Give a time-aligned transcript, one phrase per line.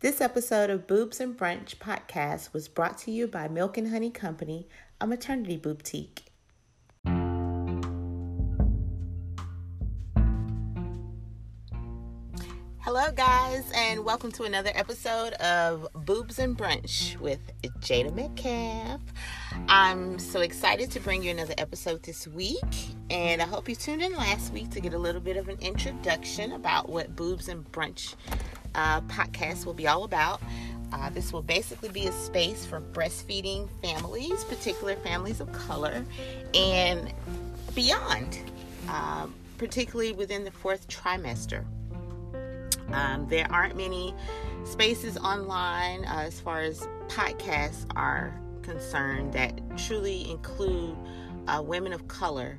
[0.00, 4.10] This episode of Boobs and Brunch podcast was brought to you by Milk and Honey
[4.10, 4.68] Company,
[5.00, 6.24] a maternity boutique.
[12.80, 17.40] Hello, guys, and welcome to another episode of Boobs and Brunch with
[17.80, 19.00] Jada Metcalf.
[19.68, 22.60] I'm so excited to bring you another episode this week,
[23.08, 25.56] and I hope you tuned in last week to get a little bit of an
[25.60, 28.14] introduction about what Boobs and Brunch
[28.76, 30.40] uh, podcast will be all about.
[30.92, 36.04] Uh, this will basically be a space for breastfeeding families, particular families of color,
[36.54, 37.12] and
[37.74, 38.38] beyond,
[38.88, 39.26] uh,
[39.58, 41.64] particularly within the fourth trimester.
[42.92, 44.14] Um, there aren't many
[44.64, 50.96] spaces online uh, as far as podcasts are concerned that truly include
[51.48, 52.58] uh, women of color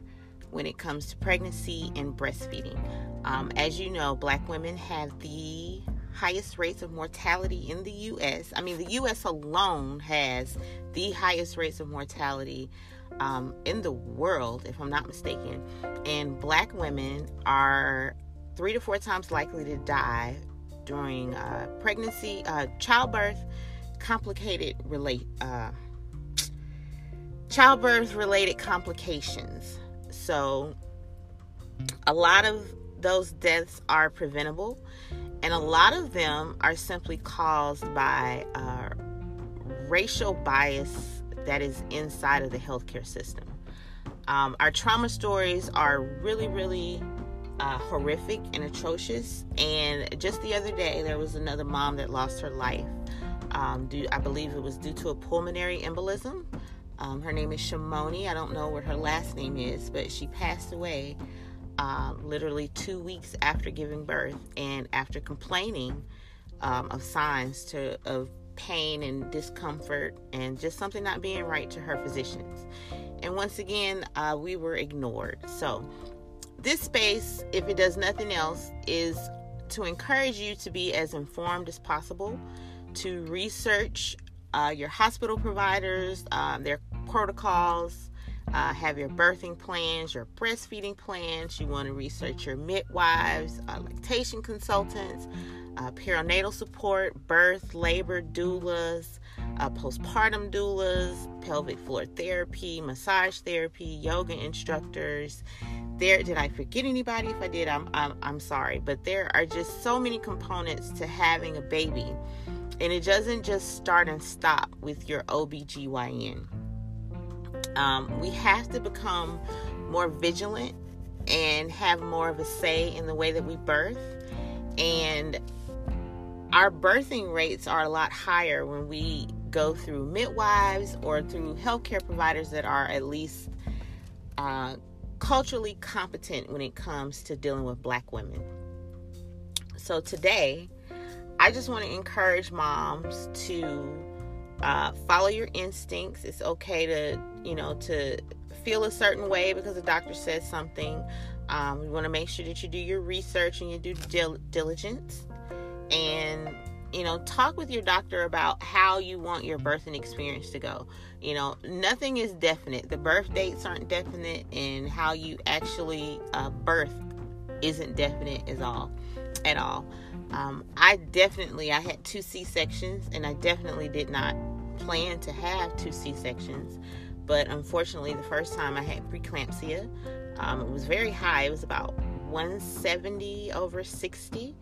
[0.52, 2.78] when it comes to pregnancy and breastfeeding.
[3.26, 5.82] Um, as you know, black women have the
[6.18, 8.52] highest rates of mortality in the U.S.
[8.56, 9.24] I mean, the U.S.
[9.24, 10.58] alone has
[10.94, 12.72] the highest rates of mortality
[13.20, 15.64] um, in the world, if I'm not mistaken.
[16.06, 18.16] And black women are
[18.56, 20.36] three to four times likely to die
[20.86, 23.38] during uh, pregnancy, uh, childbirth,
[24.00, 25.70] complicated relate, uh,
[27.50, 29.78] childbirth related complications.
[30.10, 30.74] So,
[32.08, 32.66] a lot of
[33.00, 34.80] those deaths are preventable,
[35.44, 38.90] and a lot of them are simply caused by uh,
[39.88, 43.46] racial bias that is inside of the healthcare system.
[44.28, 47.02] Um, our trauma stories are really, really
[47.60, 49.46] uh, horrific and atrocious.
[49.58, 52.86] And just the other day, there was another mom that lost her life.
[53.52, 56.46] Um, due, I believe it was due to a pulmonary embolism.
[57.00, 58.28] Um, her name is Shamony.
[58.28, 61.16] I don't know what her last name is, but she passed away
[61.78, 66.04] uh, literally two weeks after giving birth and after complaining
[66.62, 71.80] um, of signs to of pain and discomfort and just something not being right to
[71.80, 72.66] her physicians.
[73.22, 75.38] And once again, uh, we were ignored.
[75.48, 75.88] So
[76.60, 79.18] this space, if it does nothing else, is
[79.70, 82.40] to encourage you to be as informed as possible,
[82.96, 84.18] to research
[84.54, 88.10] uh, your hospital providers, um, their protocols,
[88.54, 91.60] uh, have your birthing plans, your breastfeeding plans.
[91.60, 95.28] You want to research your midwives, uh, lactation consultants,
[95.78, 99.20] uh, perinatal support, birth, labor, doulas,
[99.60, 105.44] uh, postpartum doulas, pelvic floor therapy, massage therapy, yoga instructors.
[105.98, 107.30] There, did I forget anybody?
[107.30, 108.80] If I did, I'm, I'm, I'm sorry.
[108.80, 112.06] But there are just so many components to having a baby.
[112.80, 116.46] And it doesn't just start and stop with your OBGYN.
[117.78, 119.40] Um, we have to become
[119.90, 120.74] more vigilant
[121.28, 123.98] and have more of a say in the way that we birth.
[124.78, 125.40] And
[126.54, 132.04] our birthing rates are a lot higher when we go through midwives or through healthcare
[132.06, 133.50] providers that are at least
[134.38, 134.76] uh,
[135.20, 138.42] culturally competent when it comes to dealing with black women.
[139.76, 140.70] So today,
[141.40, 144.07] I just want to encourage moms to
[144.62, 146.24] uh, follow your instincts.
[146.24, 148.18] It's okay to, you know, to
[148.64, 151.04] feel a certain way because the doctor says something.
[151.50, 154.38] Um, you want to make sure that you do your research and you do dil-
[154.50, 155.26] diligence
[155.92, 156.54] and
[156.94, 160.88] you know talk with your doctor about how you want your birthing experience to go
[161.22, 166.50] you know nothing is definite the birth dates aren't definite and how you actually uh,
[166.50, 166.94] birth
[167.62, 168.92] isn't definite as all
[169.46, 169.86] at all
[170.32, 174.36] um, i definitely i had two c-sections and i definitely did not
[174.78, 176.80] plan to have two c-sections
[177.26, 179.90] but unfortunately the first time i had preeclampsia
[180.40, 181.94] um, it was very high it was about
[182.30, 184.56] 170 over 60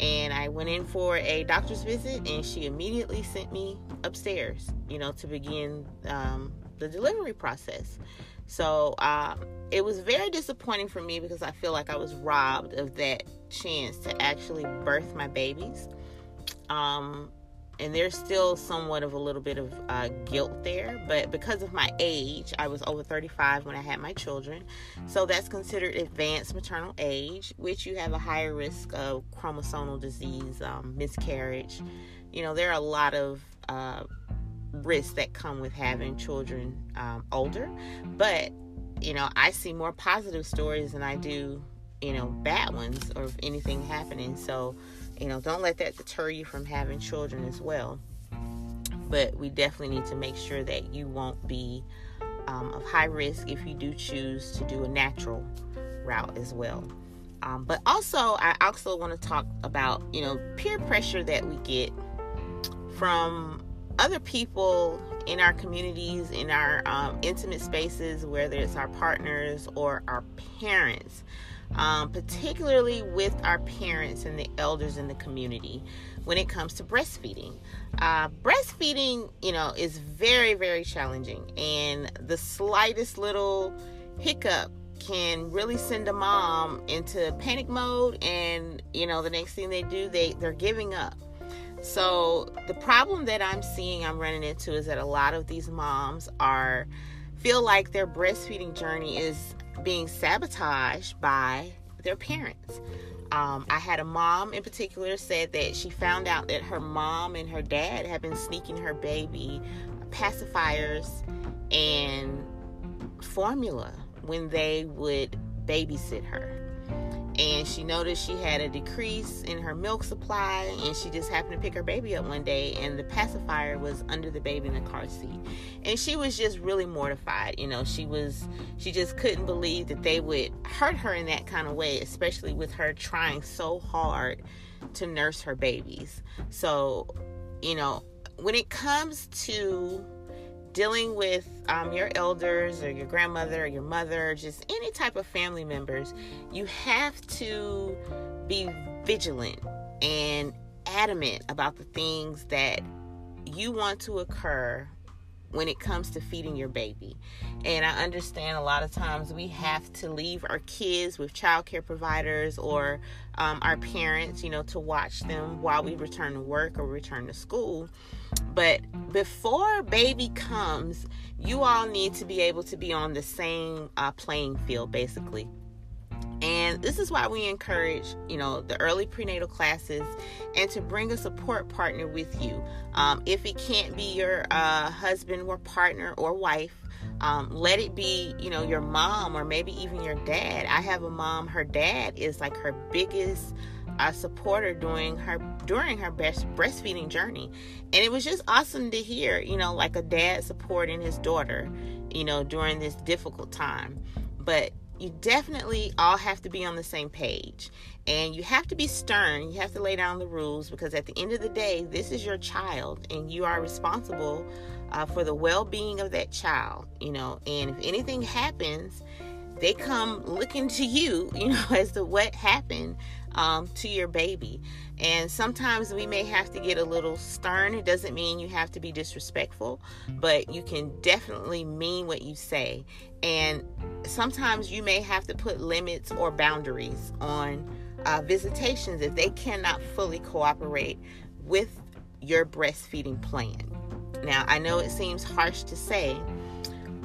[0.00, 4.98] and I went in for a doctor's visit, and she immediately sent me upstairs, you
[4.98, 7.98] know, to begin um, the delivery process.
[8.48, 9.36] So uh,
[9.70, 13.22] it was very disappointing for me because I feel like I was robbed of that
[13.50, 15.88] chance to actually birth my babies.
[16.68, 17.30] Um,
[17.80, 21.72] and there's still somewhat of a little bit of uh, guilt there but because of
[21.72, 24.64] my age i was over 35 when i had my children
[25.06, 30.60] so that's considered advanced maternal age which you have a higher risk of chromosomal disease
[30.62, 31.80] um, miscarriage
[32.32, 34.02] you know there are a lot of uh,
[34.72, 37.70] risks that come with having children um, older
[38.16, 38.52] but
[39.00, 41.62] you know i see more positive stories than i do
[42.00, 44.76] you know bad ones or anything happening so
[45.20, 47.98] you know, don't let that deter you from having children as well.
[49.10, 51.82] But we definitely need to make sure that you won't be
[52.46, 55.44] um, of high risk if you do choose to do a natural
[56.04, 56.88] route as well.
[57.42, 61.56] Um, but also, I also want to talk about, you know, peer pressure that we
[61.58, 61.92] get
[62.96, 63.62] from
[63.98, 70.02] other people in our communities, in our um, intimate spaces, whether it's our partners or
[70.08, 70.22] our
[70.60, 71.24] parents,
[71.74, 75.82] um, particularly with our parents and the elders in the community
[76.24, 77.58] when it comes to breastfeeding.
[77.98, 83.72] Uh, breastfeeding, you know, is very, very challenging, and the slightest little
[84.18, 89.70] hiccup can really send a mom into panic mode and you know the next thing
[89.70, 91.14] they do they they're giving up
[91.88, 95.68] so the problem that i'm seeing i'm running into is that a lot of these
[95.68, 96.86] moms are
[97.36, 101.70] feel like their breastfeeding journey is being sabotaged by
[102.02, 102.80] their parents
[103.32, 107.34] um, i had a mom in particular said that she found out that her mom
[107.34, 109.60] and her dad had been sneaking her baby
[110.10, 111.22] pacifiers
[111.70, 112.44] and
[113.22, 113.92] formula
[114.22, 116.67] when they would babysit her.
[117.48, 121.54] And she noticed she had a decrease in her milk supply, and she just happened
[121.54, 124.74] to pick her baby up one day, and the pacifier was under the baby in
[124.74, 125.40] the car seat.
[125.82, 127.54] And she was just really mortified.
[127.56, 128.46] You know, she was,
[128.76, 132.52] she just couldn't believe that they would hurt her in that kind of way, especially
[132.52, 134.42] with her trying so hard
[134.94, 136.22] to nurse her babies.
[136.50, 137.06] So,
[137.62, 138.02] you know,
[138.36, 140.04] when it comes to
[140.72, 145.26] dealing with um, your elders or your grandmother or your mother, just any type of
[145.26, 146.14] family members,
[146.52, 147.96] you have to
[148.46, 148.68] be
[149.04, 149.58] vigilant
[150.02, 150.52] and
[150.86, 152.80] adamant about the things that
[153.44, 154.86] you want to occur
[155.50, 157.16] when it comes to feeding your baby.
[157.64, 161.84] And I understand a lot of times we have to leave our kids with childcare
[161.84, 163.00] providers or
[163.36, 167.26] um, our parents, you know, to watch them while we return to work or return
[167.28, 167.88] to school.
[168.54, 168.80] But
[169.12, 171.06] before baby comes,
[171.38, 175.48] you all need to be able to be on the same uh, playing field, basically.
[176.40, 180.02] And this is why we encourage, you know, the early prenatal classes
[180.56, 182.62] and to bring a support partner with you.
[182.94, 186.74] Um, if it can't be your uh, husband or partner or wife,
[187.20, 190.66] um, let it be, you know, your mom or maybe even your dad.
[190.66, 193.54] I have a mom, her dad is like her biggest
[193.98, 197.50] uh, supporter during her during her best breastfeeding journey
[197.92, 201.68] and it was just awesome to hear you know like a dad supporting his daughter
[202.10, 204.00] you know during this difficult time
[204.38, 207.70] but you definitely all have to be on the same page.
[208.06, 209.50] And you have to be stern.
[209.52, 212.10] You have to lay down the rules because at the end of the day this
[212.10, 214.46] is your child and you are responsible
[214.92, 217.40] uh, for the well-being of that child you know.
[217.46, 219.02] And if anything happens
[219.60, 222.96] they come looking to you you know as to what happened
[223.34, 224.60] um, to your baby.
[224.98, 227.74] And sometimes we may have to get a little stern.
[227.74, 232.34] It doesn't mean you have to be disrespectful, but you can definitely mean what you
[232.34, 232.84] say.
[233.22, 233.64] And
[234.04, 237.68] sometimes you may have to put limits or boundaries on
[238.06, 240.98] uh, visitations if they cannot fully cooperate
[241.44, 241.80] with
[242.20, 243.56] your breastfeeding plan.
[244.24, 246.16] Now, I know it seems harsh to say,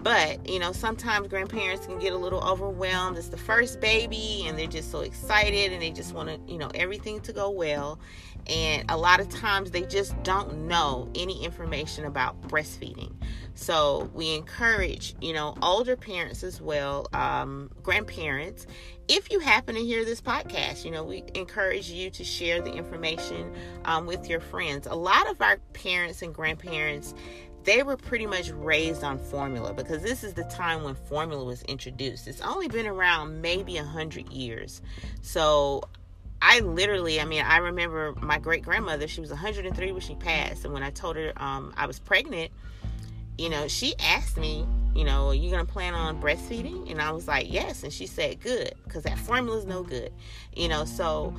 [0.04, 3.18] but, you know, sometimes grandparents can get a little overwhelmed.
[3.18, 6.60] It's the first baby and they're just so excited and they just want to, you
[6.60, 8.00] know, everything to go well.
[8.48, 13.14] And a lot of times they just don't know any information about breastfeeding.
[13.56, 18.66] So we encourage, you know, older parents as well, um, grandparents.
[19.08, 22.74] If you happen to hear this podcast, you know, we encourage you to share the
[22.74, 23.54] information
[23.86, 24.88] um, with your friends.
[24.88, 27.14] A lot of our parents and grandparents
[27.64, 31.62] they were pretty much raised on formula because this is the time when formula was
[31.64, 32.28] introduced.
[32.28, 34.82] It's only been around maybe a hundred years.
[35.22, 35.84] So
[36.42, 40.66] I literally, I mean, I remember my great grandmother, she was 103 when she passed.
[40.66, 42.52] And when I told her um, I was pregnant,
[43.38, 46.92] you know, she asked me, you know, are you going to plan on breastfeeding?
[46.92, 47.84] And I was like, yes.
[47.84, 50.12] And she said, good, because that formula is no good,
[50.56, 50.86] you know.
[50.86, 51.34] So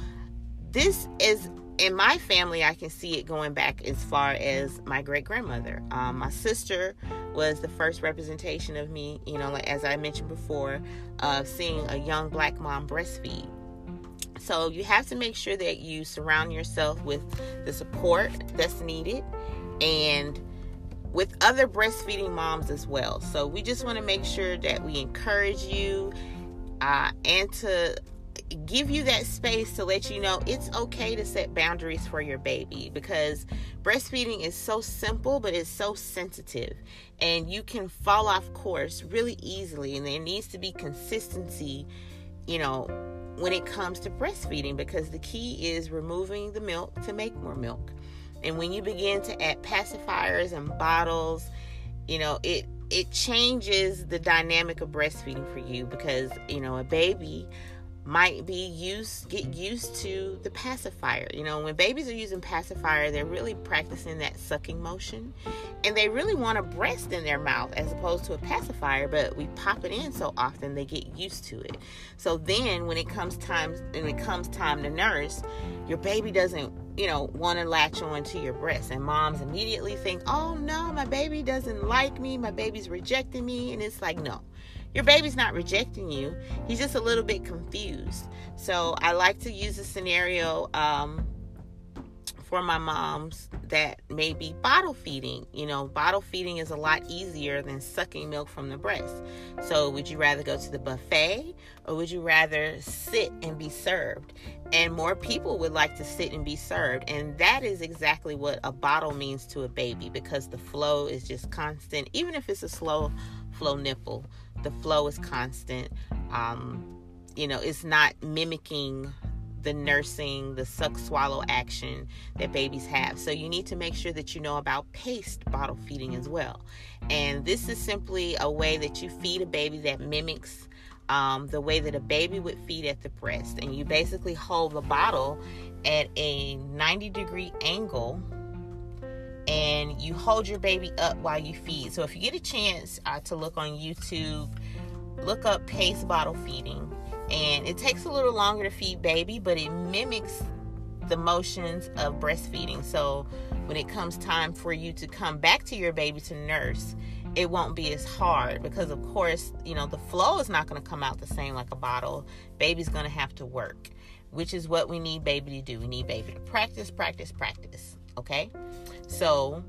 [0.72, 5.02] this is in my family, I can see it going back as far as my
[5.02, 5.82] great grandmother.
[5.90, 6.94] Um, my sister
[7.34, 10.80] was the first representation of me, you know, like as I mentioned before,
[11.20, 13.48] of seeing a young black mom breastfeed.
[14.38, 17.22] So you have to make sure that you surround yourself with
[17.64, 19.24] the support that's needed
[19.80, 20.40] and
[21.12, 23.20] with other breastfeeding moms as well.
[23.20, 26.12] So we just want to make sure that we encourage you
[26.80, 27.96] uh, and to
[28.56, 32.38] give you that space to let you know it's okay to set boundaries for your
[32.38, 33.46] baby because
[33.82, 36.76] breastfeeding is so simple but it's so sensitive.
[37.20, 41.86] And you can fall off course really easily and there needs to be consistency
[42.46, 42.86] you know
[43.38, 47.56] when it comes to breastfeeding because the key is removing the milk to make more
[47.56, 47.92] milk.
[48.42, 51.50] And when you begin to add pacifiers and bottles
[52.06, 56.84] you know it it changes the dynamic of breastfeeding for you because you know a
[56.84, 57.48] baby
[58.04, 61.26] might be used get used to the pacifier.
[61.32, 65.32] You know when babies are using pacifier they're really practicing that sucking motion
[65.84, 69.34] and they really want a breast in their mouth as opposed to a pacifier but
[69.36, 71.78] we pop it in so often they get used to it.
[72.18, 75.42] So then when it comes time when it comes time to nurse
[75.88, 78.90] your baby doesn't you know want to latch on to your breast.
[78.90, 82.36] And moms immediately think oh no my baby doesn't like me.
[82.36, 83.72] My baby's rejecting me.
[83.72, 84.42] And it's like no
[84.94, 86.34] your baby's not rejecting you.
[86.66, 88.26] He's just a little bit confused.
[88.56, 91.26] So I like to use a scenario um,
[92.44, 95.44] for my moms that may be bottle feeding.
[95.52, 99.24] You know, bottle feeding is a lot easier than sucking milk from the breast.
[99.60, 103.68] So, would you rather go to the buffet or would you rather sit and be
[103.68, 104.34] served?
[104.72, 107.10] And more people would like to sit and be served.
[107.10, 111.26] And that is exactly what a bottle means to a baby because the flow is
[111.26, 113.10] just constant, even if it's a slow
[113.54, 114.24] flow nipple
[114.64, 115.92] the flow is constant.
[116.32, 116.84] Um,
[117.36, 119.12] you know, it's not mimicking
[119.62, 123.18] the nursing, the suck swallow action that babies have.
[123.18, 126.60] So you need to make sure that you know about paced bottle feeding as well.
[127.08, 130.68] And this is simply a way that you feed a baby that mimics
[131.08, 133.58] um, the way that a baby would feed at the breast.
[133.60, 135.38] And you basically hold the bottle
[135.84, 138.22] at a 90 degree angle
[139.48, 141.92] and you hold your baby up while you feed.
[141.92, 144.50] So if you get a chance uh, to look on YouTube,
[145.22, 146.90] look up pace bottle feeding.
[147.30, 150.42] And it takes a little longer to feed baby, but it mimics
[151.08, 152.82] the motions of breastfeeding.
[152.84, 153.26] So
[153.66, 156.94] when it comes time for you to come back to your baby to nurse,
[157.34, 160.80] it won't be as hard because of course, you know, the flow is not going
[160.80, 162.26] to come out the same like a bottle.
[162.58, 163.90] Baby's going to have to work,
[164.30, 165.80] which is what we need baby to do.
[165.80, 167.96] We need baby to practice, practice, practice.
[168.16, 168.50] Okay?
[169.14, 169.62] So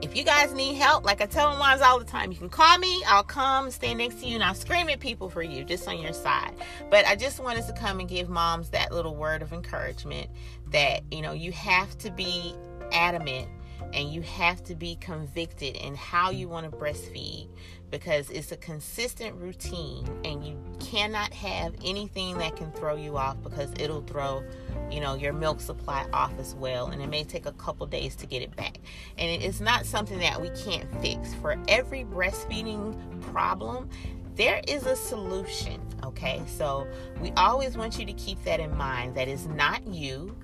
[0.00, 2.48] if you guys need help, like I tell my moms all the time, you can
[2.48, 3.02] call me.
[3.06, 6.00] I'll come stand next to you and I'll scream at people for you just on
[6.00, 6.54] your side.
[6.90, 10.30] But I just wanted to come and give moms that little word of encouragement
[10.70, 12.54] that, you know, you have to be
[12.92, 13.48] adamant
[13.92, 17.48] and you have to be convicted in how you want to breastfeed
[17.90, 23.40] because it's a consistent routine and you cannot have anything that can throw you off
[23.42, 24.42] because it'll throw
[24.90, 28.16] you know your milk supply off as well and it may take a couple days
[28.16, 28.78] to get it back.
[29.18, 31.34] And it's not something that we can't fix.
[31.34, 33.88] For every breastfeeding problem
[34.36, 36.42] there is a solution okay?
[36.46, 36.86] So
[37.20, 40.36] we always want you to keep that in mind that is not you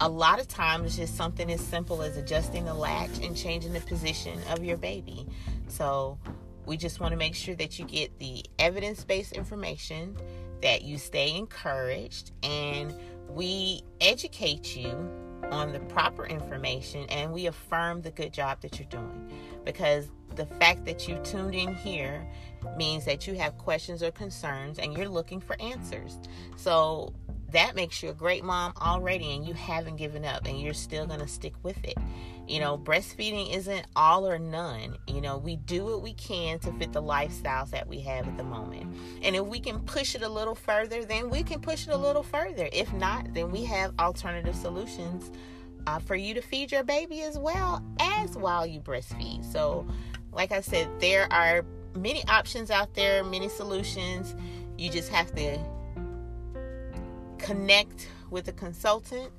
[0.00, 3.72] a lot of times it's just something as simple as adjusting the latch and changing
[3.72, 5.26] the position of your baby
[5.68, 6.18] so
[6.66, 10.16] we just want to make sure that you get the evidence based information,
[10.62, 12.94] that you stay encouraged, and
[13.28, 15.10] we educate you
[15.50, 19.32] on the proper information and we affirm the good job that you're doing.
[19.64, 22.24] Because the fact that you tuned in here
[22.76, 26.18] means that you have questions or concerns and you're looking for answers.
[26.56, 27.12] So
[27.52, 31.06] that makes you a great mom already and you haven't given up and you're still
[31.06, 31.96] going to stick with it.
[32.48, 34.96] You know, breastfeeding isn't all or none.
[35.06, 38.36] You know, we do what we can to fit the lifestyles that we have at
[38.36, 38.94] the moment.
[39.22, 41.96] And if we can push it a little further, then we can push it a
[41.96, 42.68] little further.
[42.72, 45.30] If not, then we have alternative solutions
[45.86, 49.44] uh, for you to feed your baby as well as while you breastfeed.
[49.44, 49.86] So,
[50.32, 51.64] like I said, there are
[51.94, 54.34] many options out there, many solutions.
[54.76, 55.58] You just have to
[57.42, 59.32] connect with a consultant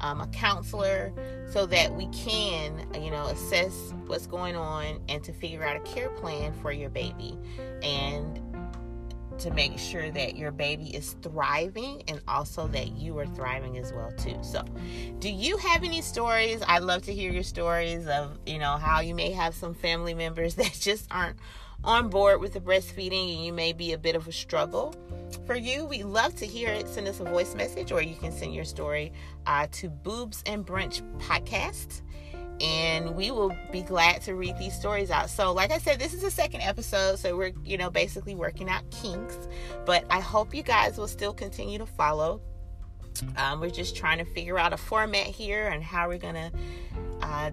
[0.00, 1.12] um, a counselor
[1.50, 5.80] so that we can you know assess what's going on and to figure out a
[5.80, 7.38] care plan for your baby
[7.82, 8.40] and
[9.38, 13.92] to make sure that your baby is thriving and also that you are thriving as
[13.92, 14.36] well too.
[14.42, 14.64] So,
[15.18, 16.62] do you have any stories?
[16.66, 20.14] I'd love to hear your stories of, you know, how you may have some family
[20.14, 21.36] members that just aren't
[21.84, 24.94] on board with the breastfeeding and you may be a bit of a struggle
[25.46, 25.84] for you.
[25.84, 26.88] We love to hear it.
[26.88, 29.12] Send us a voice message or you can send your story
[29.46, 32.02] uh, to Boobs and Brunch Podcast
[32.60, 35.28] and we will be glad to read these stories out.
[35.28, 38.68] So, like I said, this is the second episode, so we're, you know, basically working
[38.68, 39.36] out kinks,
[39.84, 42.40] but I hope you guys will still continue to follow.
[43.36, 46.50] Um, we're just trying to figure out a format here and how we're going to
[47.22, 47.50] uh,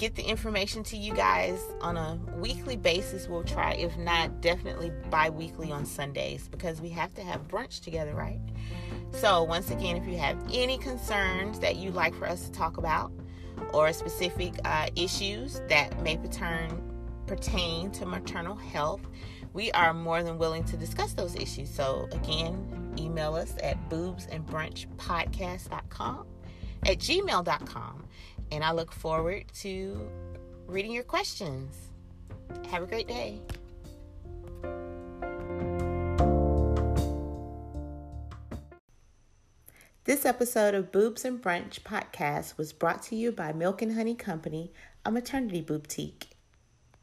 [0.00, 3.28] get the information to you guys on a weekly basis.
[3.28, 7.82] We'll try, if not, definitely bi weekly on Sundays because we have to have brunch
[7.82, 8.40] together, right?
[9.12, 12.78] So, once again, if you have any concerns that you'd like for us to talk
[12.78, 13.12] about
[13.74, 16.82] or specific uh, issues that may pertain,
[17.26, 19.02] pertain to maternal health,
[19.52, 21.68] we are more than willing to discuss those issues.
[21.68, 26.26] So, again, email us at boobsandbrunchpodcast.com
[26.86, 28.04] at gmail.com
[28.52, 30.08] and I look forward to
[30.66, 31.76] reading your questions.
[32.70, 33.40] Have a great day.
[40.04, 44.14] This episode of Boobs and Brunch podcast was brought to you by Milk and Honey
[44.14, 44.72] Company,
[45.04, 46.29] a maternity boutique.